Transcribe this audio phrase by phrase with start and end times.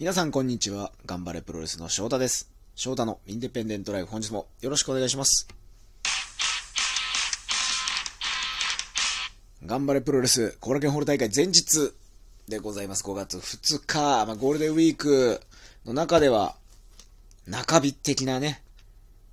[0.00, 0.92] 皆さんこんにちは。
[1.06, 2.48] 頑張れプロレスの翔太です。
[2.76, 5.48] 翔太のインデペンデントライフ本日もよろしくお願いします。
[9.66, 11.92] 頑張れプロレス後楽園ホール大会前日
[12.46, 13.02] でございます。
[13.02, 15.40] 5月2日、まあ、ゴールデンウィーク
[15.84, 16.54] の中では
[17.48, 18.62] 中日的なね、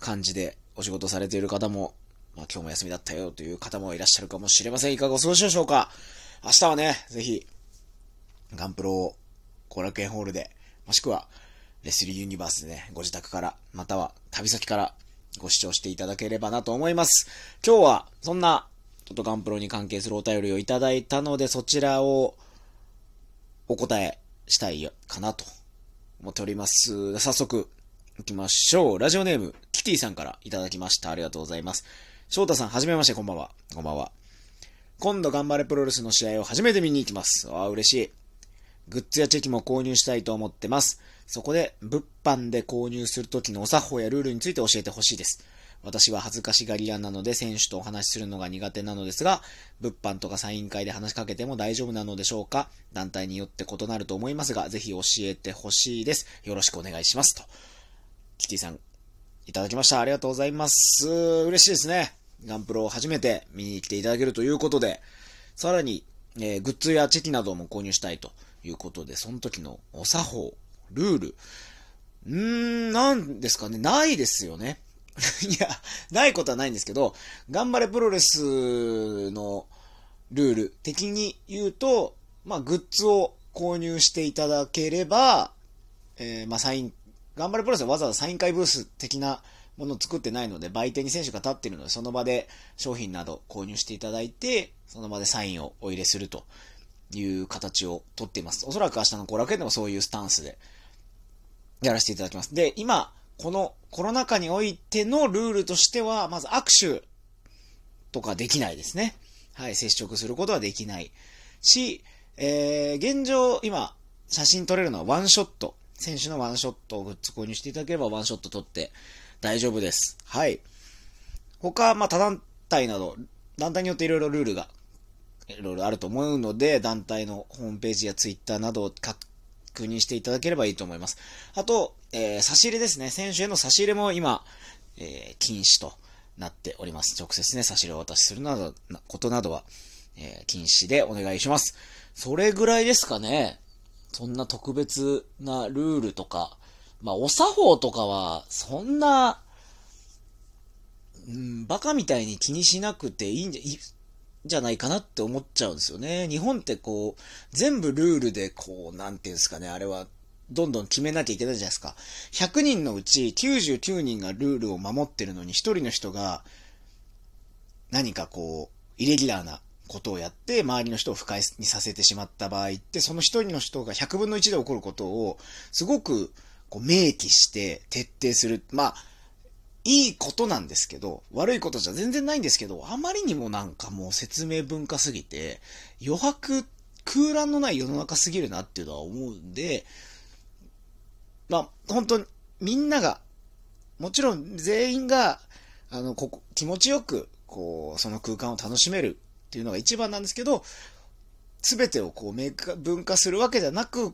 [0.00, 1.94] 感じでお仕事されている方も、
[2.34, 4.92] まあ、今日も休みだったよという方もいらっしゃるかもしれません。
[4.92, 5.88] いかがお過ごしでしょうか
[6.42, 7.46] 明日はね、ぜひ、
[8.56, 9.14] ガンプロを
[9.68, 10.50] 後楽園ホールで、
[10.86, 11.26] もしくは、
[11.84, 14.94] レスリーユニバースでね、ご自宅から、または旅先から
[15.38, 17.28] ご視聴していただければなと思います。
[17.64, 18.66] 今日は、そんな、
[19.04, 22.34] ちょっとガンプロに関係するお便りをいただいたので、そちらを
[23.68, 25.44] お答えしたいかなと
[26.20, 27.18] 思っております。
[27.18, 27.68] 早速、
[28.18, 28.98] 行きましょう。
[28.98, 31.10] ラジオネーム、キティさんからいただきました。
[31.10, 31.84] ありがとうございます。
[32.28, 33.50] 翔太さん、はじめまして、こんばんは。
[33.74, 34.10] こんばんは。
[34.98, 37.48] 今度頑張れプロレスの試合を初めて見に行きます。
[37.50, 38.17] ああ、嬉しい。
[38.88, 41.00] グッズやチェキも購入したいと思ってます。
[41.26, 45.44] そこで、物販で購入するときのお作法やルールについて教えてほしいです。
[45.82, 49.42] 私は恥ずかしがり屋なので選手とお話しするのが苦手なのですが、
[49.80, 52.68] 物販とかサイン会で話しかけても大丈夫なのでしょうか？
[52.92, 56.26] 団体によって異なると思いますが、ぜひ教えてほしいです。
[56.44, 57.36] よろしくお願いします。
[57.36, 57.42] と。
[58.38, 58.80] キティさん、
[59.46, 60.00] いただきました。
[60.00, 61.06] ありがとうございます。
[61.08, 62.12] 嬉しいですね。
[62.46, 65.00] ガンプロを初めて見に来ていただけるということで、
[65.54, 66.04] さらに、
[66.36, 68.32] えーグッズやチェキなども購入したいと
[68.64, 70.54] いうことで、その時のお作法、
[70.92, 71.34] ルール、
[72.26, 74.80] うーん、なんですかね、ないですよね。
[75.42, 75.68] いや、
[76.10, 77.14] ないことはないんですけど、
[77.50, 79.66] 頑張れプロレスの
[80.30, 85.52] ルール的に言うと、まあ、グッズを購入していただければ、
[86.16, 86.92] えーまあ、サイン、
[87.36, 89.42] 頑張れプロレスはわざわざサイン会ブース的な
[89.76, 96.44] ものを作ってないので、売店に選手が立っているので、その場で商品など購入していただいて、その場でサインをお入れすると。
[97.14, 98.66] いう形をとっています。
[98.66, 100.58] おそらく明日の後楽園でもそういうスタンスで
[101.82, 102.54] やらせていただきます。
[102.54, 106.64] で、今、このコロナ禍においてのルールとしては、まず握
[107.00, 107.06] 手
[108.12, 109.14] とかできないですね。
[109.54, 111.10] はい、接触することはできない。
[111.60, 112.04] し、
[112.36, 113.94] えー、現状、今、
[114.28, 115.74] 写真撮れるのはワンショット。
[115.94, 118.92] 選手のワンショットをグッズ購入していただければワンショット撮って
[119.40, 120.16] 大丈夫です。
[120.24, 120.60] はい。
[121.58, 123.16] 他、まあ、他団体など、
[123.56, 124.68] 団体によっていろいろルールが、
[125.48, 129.18] いろいろあると思うので、団体のホームページやツイッターなどを確
[129.84, 131.16] 認していただければいいと思います。
[131.54, 133.10] あと、えー差し入れですね。
[133.10, 134.44] 選手への差し入れも今、
[134.96, 135.94] えー禁止と
[136.36, 137.16] なっております。
[137.18, 139.64] 直接ね、差し入れをお渡しするなど、なことなどは、
[140.16, 141.74] えー禁止でお願いします。
[142.14, 143.58] それぐらいですかね。
[144.12, 146.56] そんな特別なルールとか、
[147.02, 149.40] まあ、お作法とかは、そんな、
[151.28, 153.78] うん、バカみたいに気にしなくていいんじゃ、い
[154.48, 156.26] じゃないかなって思っちゃうんですよね。
[156.28, 157.22] 日本ってこう、
[157.52, 160.06] 全部ルールでこう、なんていうんですかね、あれは、
[160.50, 161.94] どんどん決めなきゃいけないじゃないですか。
[162.32, 166.42] 100人のうち99人がルールを守ってるのに、1人の人が、
[167.90, 175.38] 何かこう、イレギュラーなことをやって、周りの人を不快にさせてしまった場合って、その一人の人が100分の1で起こることを、
[175.72, 176.32] すごく、
[176.70, 178.62] こう、明記して徹底する。
[178.70, 178.94] まあ、
[179.88, 185.62] いいことなんですけど、悪いことじゃ全然ないんですけど、あまりにもなんかもう説明文化すぎて、
[186.04, 186.66] 余白、
[187.06, 189.86] 空欄のない世の中すぎるなっていうのは思うんで、
[191.48, 192.26] まあ、本当に、
[192.60, 193.18] みんなが、
[193.98, 195.40] もちろん全員が、
[195.90, 200.62] あの、ここ、気持ちよく、こう、その空間を楽しめるっていうのが一番なんですけど、
[201.62, 204.12] すべてをこう、明確分化するわけじゃなく、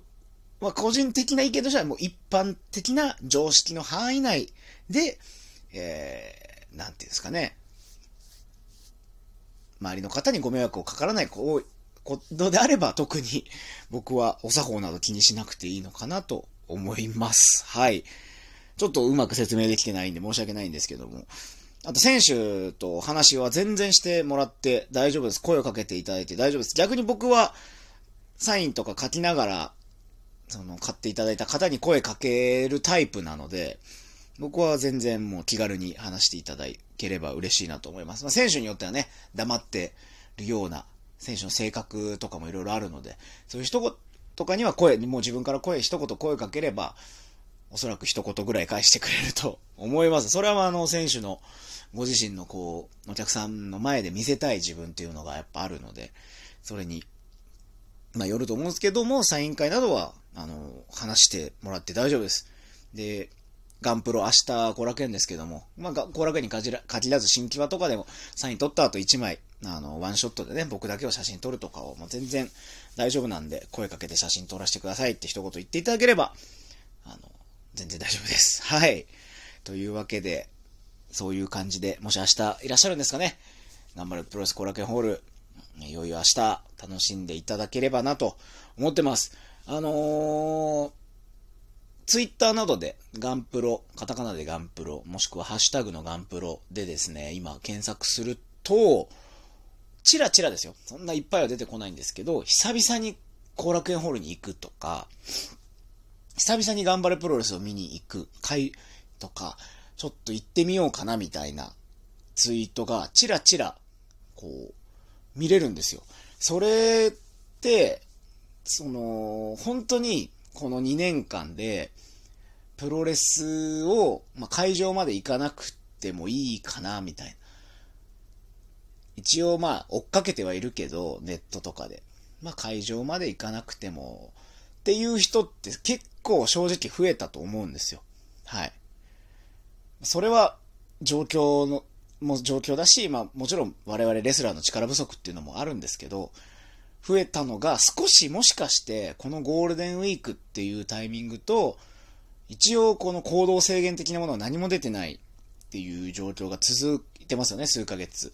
[0.60, 4.52] まあ、個人的な意見としてはもう一般的な常識の範囲内
[4.88, 5.18] で、
[5.76, 7.56] えー、なんていうんですかね、
[9.80, 11.62] 周りの方にご迷惑をかからないこ
[12.36, 13.44] とであれば特に
[13.90, 17.64] 僕はお作法など気にしなくていいのかなと思います。
[17.66, 18.04] はい。
[18.76, 21.26] ちょっとうまく説明できてないんで申し訳ないんですけども。
[21.86, 25.40] あと選手と話は全然してもらって大丈夫です。
[25.40, 26.74] 声をかけていただいて大丈夫です。
[26.74, 27.54] 逆に僕は
[28.38, 29.72] サインとか書きながら、
[30.48, 33.78] その買っていただいた方に声かけるタイプなので、
[34.38, 36.64] 僕は全然もう気軽に話していただ
[36.96, 38.24] ければ嬉しいなと思います。
[38.24, 39.92] まあ、選手によってはね、黙って
[40.36, 40.86] るような
[41.18, 43.16] 選手の性格とかもいろいろあるので、
[43.48, 43.96] そういう人
[44.36, 46.96] とかには声、もう自分から声、一言声かければ、
[47.70, 50.30] おそらく一言ぐらい返してくれると思います。
[50.30, 51.40] それはあの選手の
[51.94, 56.12] ご自身のこう、お客さんの前で見せたい自分っていうのがやっぱあるので、
[56.62, 57.04] それに、
[58.14, 62.48] まあよると思うんですけども、サイン会などは、あの、話してもらって大丈夫です。
[62.94, 63.28] で、
[63.84, 72.50] ガンプロ明日後楽園ですけども、まあ、後楽園に限ら限らず新木場とかでもサイン取った後1枚あの、ワンショットでね、僕だけを写真撮るとかをもう全然
[72.96, 76.32] 大丈夫なんで、声かけて写真撮らせてくださいって一言言っていただければ、
[77.04, 77.18] あの、
[77.74, 78.62] 全然大丈夫です。
[78.66, 79.06] はい。
[79.64, 80.48] というわけで、
[81.10, 83.38] そういう感じで、もし明日いらっしゃるんですかね。
[83.96, 85.22] 頑張るプロレス後楽園ホール、
[85.80, 88.36] いよいよ明日楽しんでいただければなと
[88.76, 89.36] 思ってます。
[89.66, 90.92] あのー、
[92.06, 99.08] ツイッターなどでガンプロ、カタカナでガンプロ、もしくはハッシュタグのガンプロでですね、今検索すると、
[100.02, 100.74] チラチラですよ。
[100.84, 103.16] そんないっぱいは出てこないんですけど、久々に
[103.56, 105.06] 後楽園ホールに行くとか、
[106.36, 108.72] 久々に頑張れプロレスを見に行く会
[109.18, 109.56] とか、
[109.96, 111.72] ちょっと行ってみようかなみたいな
[112.34, 113.76] ツイートがチラチラ、
[114.34, 114.74] こう、
[115.36, 116.02] 見れるんですよ。
[116.38, 118.02] それって、
[118.64, 121.90] その、本当にこの2年間で、
[122.76, 127.34] プロレスを、まあ、会場まで行かなくてもいいかな、みたいな。
[129.16, 132.02] 一応まあ、追っかけてはいるけど、ネットとかで。
[132.40, 134.32] まあ、会場まで行かなくても、
[134.80, 138.02] っていう人って結構正直増えたと思うんですよ。
[138.44, 138.72] はい。
[140.02, 140.56] それは、
[141.02, 141.84] 状況の、
[142.20, 146.30] も状況だし、まあ、もちろん我々レスラーの力不足っていうのもあるんですけど、
[147.06, 151.76] 増えたのが少しもしかしてこのゴールデンウィークっていうタイミングと
[152.48, 155.18] 一応この行動制限的なものは何も出てないっ
[155.70, 158.32] ていう状況が続いてますよね、数ヶ月。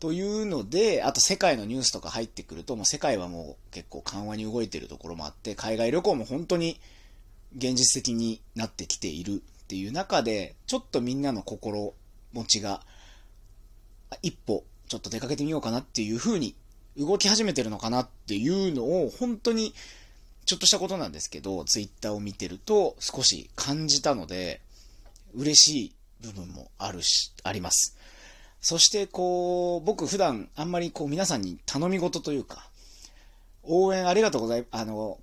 [0.00, 6.80] というので、あと世界のニュースとか入ってくると、もう世界はもう結構緩和に動いてるところもあって、海外旅行も本当に
[7.56, 11.94] 現実的になってきているっていう中で、ちょっとみんなの心
[12.32, 12.80] 持ちが、
[14.22, 16.56] 一歩、ちょっと出かけてみようかなっていう風に
[16.96, 19.74] 動き始めてるのかなっていうのを、本当に、
[20.44, 24.60] ちょっとしたことなんですけど、ツイッターを見てると少し感じたので、
[25.34, 27.96] 嬉しい部分もあるし、あります。
[28.60, 32.68] そして、こう、僕普段あんまりこう皆さんに頼み事というか、
[33.62, 35.18] 応援ありがとうござい、あの、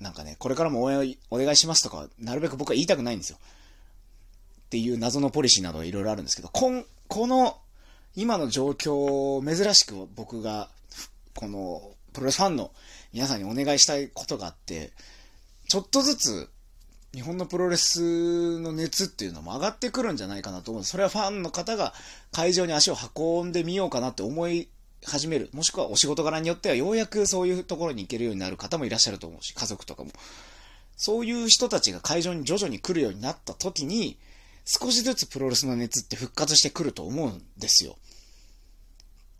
[0.00, 3.38] なんかね、これからも応援お願いしますとか、なるべく僕は言いたくないんですよ。
[3.40, 7.58] っていう謎のポリシーなどいろいろあるんですけど、こん、この、
[8.16, 10.68] 今の状況珍しく僕が
[11.34, 11.82] この、
[12.12, 12.70] プロレスファンの
[13.12, 14.92] 皆さんにお願いしたいことがあって、
[15.68, 16.48] ちょっとずつ、
[17.12, 20.84] 日本のプロレスの熱っていうのも上がってくるんじゃないかなと思う。
[20.84, 21.94] それはファンの方が
[22.32, 24.68] 会場に足を運んでみようかなって思い
[25.04, 25.48] 始める。
[25.52, 30.10] もしくはお仕事柄によってはようやくそういうところに行けるようになる方もいらっしゃると思うし、家族とかも。
[30.96, 34.18] そういう人たちが会場に徐々に来るようになった時に、
[34.64, 37.96] 少しずつプロレスの熱って復活してくると思うんですよ。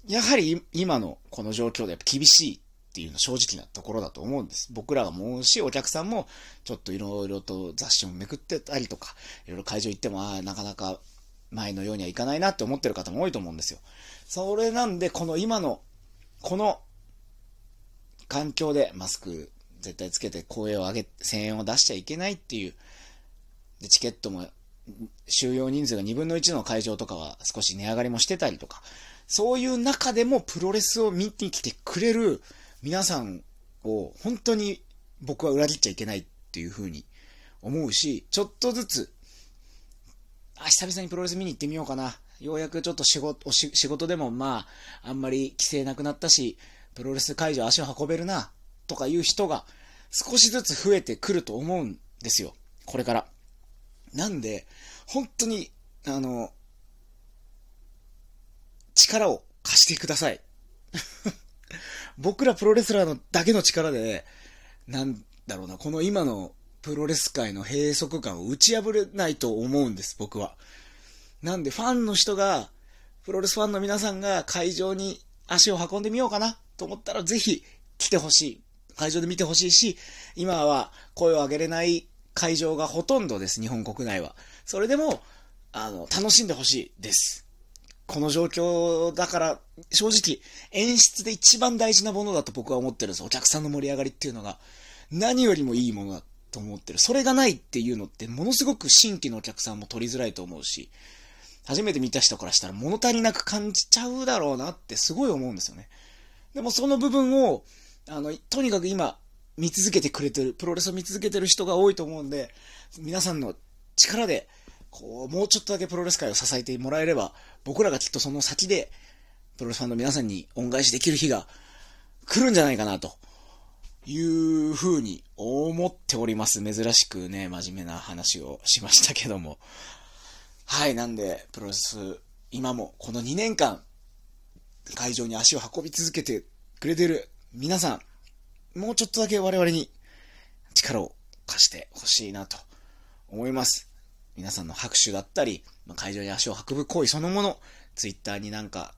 [0.06, 2.60] やはり今のこの状況でやっぱ厳しいっ
[2.94, 4.68] ていうのは正直なところだと思うんです。
[4.72, 6.28] 僕らが思うし、お客さんも
[6.62, 9.14] ちょっといろいろと雑誌もめくってたりとか、
[9.46, 11.00] いろいろ会場行っても、ああ、なかなか
[11.50, 13.80] 前のようにはいかないなって思ってる方も多いと思うんですよ。
[14.26, 15.80] それなんで、この今の、
[16.40, 16.80] この
[18.28, 22.74] 環境でマスク絶対つけて声を上げ、声援を出しちゃいけないっていう、
[23.80, 24.46] で、チケットも
[25.26, 28.82] 収容人数が2分の1の会場とかは少し値上がりもしてたりとか、
[29.26, 32.42] そういう中でもプロレスを見に来てくれる
[32.82, 33.42] 皆さん
[33.82, 34.82] を本当に
[35.22, 37.04] 僕は裏切っちゃいけないっていう風に
[37.62, 39.12] 思うし、ちょっとずつ、
[40.56, 42.14] あ、久々にプロレス見に行ってみようかな。
[42.40, 44.66] ようやくちょっと仕事、仕事でもま
[45.02, 46.58] あ、あんまり規制なくなったし、
[46.94, 48.50] プロレス会場足を運べるな、
[48.86, 49.64] とかいう人が
[50.10, 52.54] 少しずつ増えてくると思うんですよ。
[52.84, 53.26] これから。
[54.14, 54.66] なんで、
[55.06, 55.70] 本当に、
[56.06, 56.52] あの、
[58.94, 60.40] 力を貸してください。
[62.16, 64.24] 僕らプロレスラーのだけの力で、
[64.86, 70.56] なんだろうな、この今のプロレス界の閉塞感を打ち破れないと思うんです、僕は。
[71.42, 72.70] なんで、ファンの人が、
[73.24, 77.64] プロレスファンの皆さんが会場に足を運んでみようかなと思ったら、ぜひ
[77.98, 78.60] 来てほしい。
[78.96, 79.98] 会場で見てほしいし、
[80.36, 84.34] 今は声を上げれない会場がほとんどです、日本国内は。
[84.66, 85.22] それでも、
[85.72, 87.46] あの、楽しんでほしいです。
[88.06, 89.60] この状況だから、
[89.92, 90.40] 正直、
[90.72, 93.22] 演出で一番大事なものだと僕は思ってるんです。
[93.22, 94.58] お客さんの盛り上がりっていうのが、
[95.10, 96.98] 何よりもいいものだと思ってる。
[96.98, 100.90] それがないっていうのって、ものすごく新規のお客さんも取りづらいと思うし、
[101.66, 105.88] 初めて見た人からしたら物足りなく感じちゃうだろうなってすごい思うんですよね。
[106.54, 107.64] でもその部分を、
[108.08, 109.18] あの、とにかく今、
[109.56, 112.52] 見続けてくれてる、プロレスを見続けてる人が多いと思うんで、
[112.98, 113.54] 皆さんの
[113.96, 114.48] 力で、
[114.90, 117.32] こう、もうちょっとだけプロレス界を支えてもらえれば、
[117.64, 118.90] 僕らがきっとその先で、
[119.56, 121.46] プロレスファンの皆さんに恩返しできる日が
[122.26, 123.16] 来るんじゃないかな、と
[124.06, 126.62] いう風に思っております。
[126.62, 129.58] 珍しくね、真面目な話をしましたけども。
[130.66, 132.18] はい、なんで、プロレス、
[132.50, 133.82] 今もこの2年間、
[134.94, 136.44] 会場に足を運び続けて
[136.80, 138.00] くれてる皆さん、
[138.74, 139.90] もうちょっとだけ我々に
[140.74, 141.14] 力を
[141.46, 142.56] 貸してほしいなと
[143.28, 143.88] 思います。
[144.36, 147.58] 皆さんの拍手だったり、ま会場に足を運ぶ行為そのもの、
[147.94, 148.94] ツイッターになんか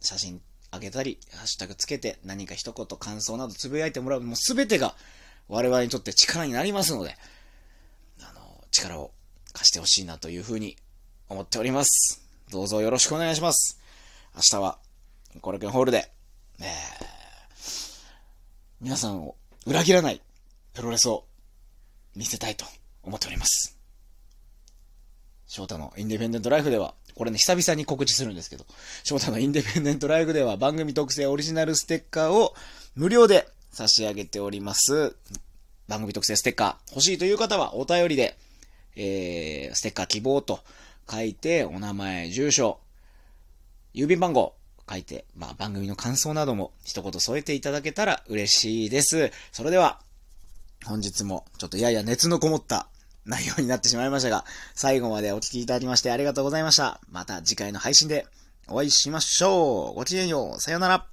[0.00, 0.40] 写真
[0.72, 4.96] あげたり、ハッシュタグつけて何か一言感想などつぶやいてもらう、もうすべてが
[5.48, 7.16] 我々にとって力になりますので、
[8.22, 9.12] あの、力を
[9.52, 10.76] 貸してほしいなというふうに
[11.28, 12.26] 思っております。
[12.50, 13.78] どうぞよろしくお願いします。
[14.34, 14.78] 明日は、
[15.40, 16.10] コラケンホールで、
[16.60, 16.66] えー、
[18.82, 20.20] 皆さんを裏切らない
[20.74, 21.24] プロレスを
[22.16, 22.64] 見せたいと
[23.04, 23.78] 思っております。
[25.46, 28.66] 翔太のインディペンデントライフでは、これね、久々に告知するんですけど、
[29.04, 32.56] 翔太のインディペンデントライフでは番組特製オリジナルステッカーを
[32.96, 35.14] 無料で差し上げております。
[35.86, 38.36] 番組特製ステッカー欲しいという方はお便りで、
[38.96, 40.58] えー、ステッカー希望と
[41.08, 42.80] 書いて、お名前、住所、
[43.94, 44.54] 郵便番号
[44.92, 49.30] 書いて、まあ番組の感想なども一言添えていただけたら嬉しいです。
[49.50, 50.00] それでは、
[50.84, 52.88] 本日もちょっとやや熱のこもった
[53.24, 54.44] 内容になってしまいましたが、
[54.74, 57.00] 最後までお聴きいただきましてありがとうございました。
[57.10, 58.26] また次回の配信で
[58.68, 59.94] お会いしましょう。
[59.94, 60.60] ごきげんよう。
[60.60, 61.11] さよなら。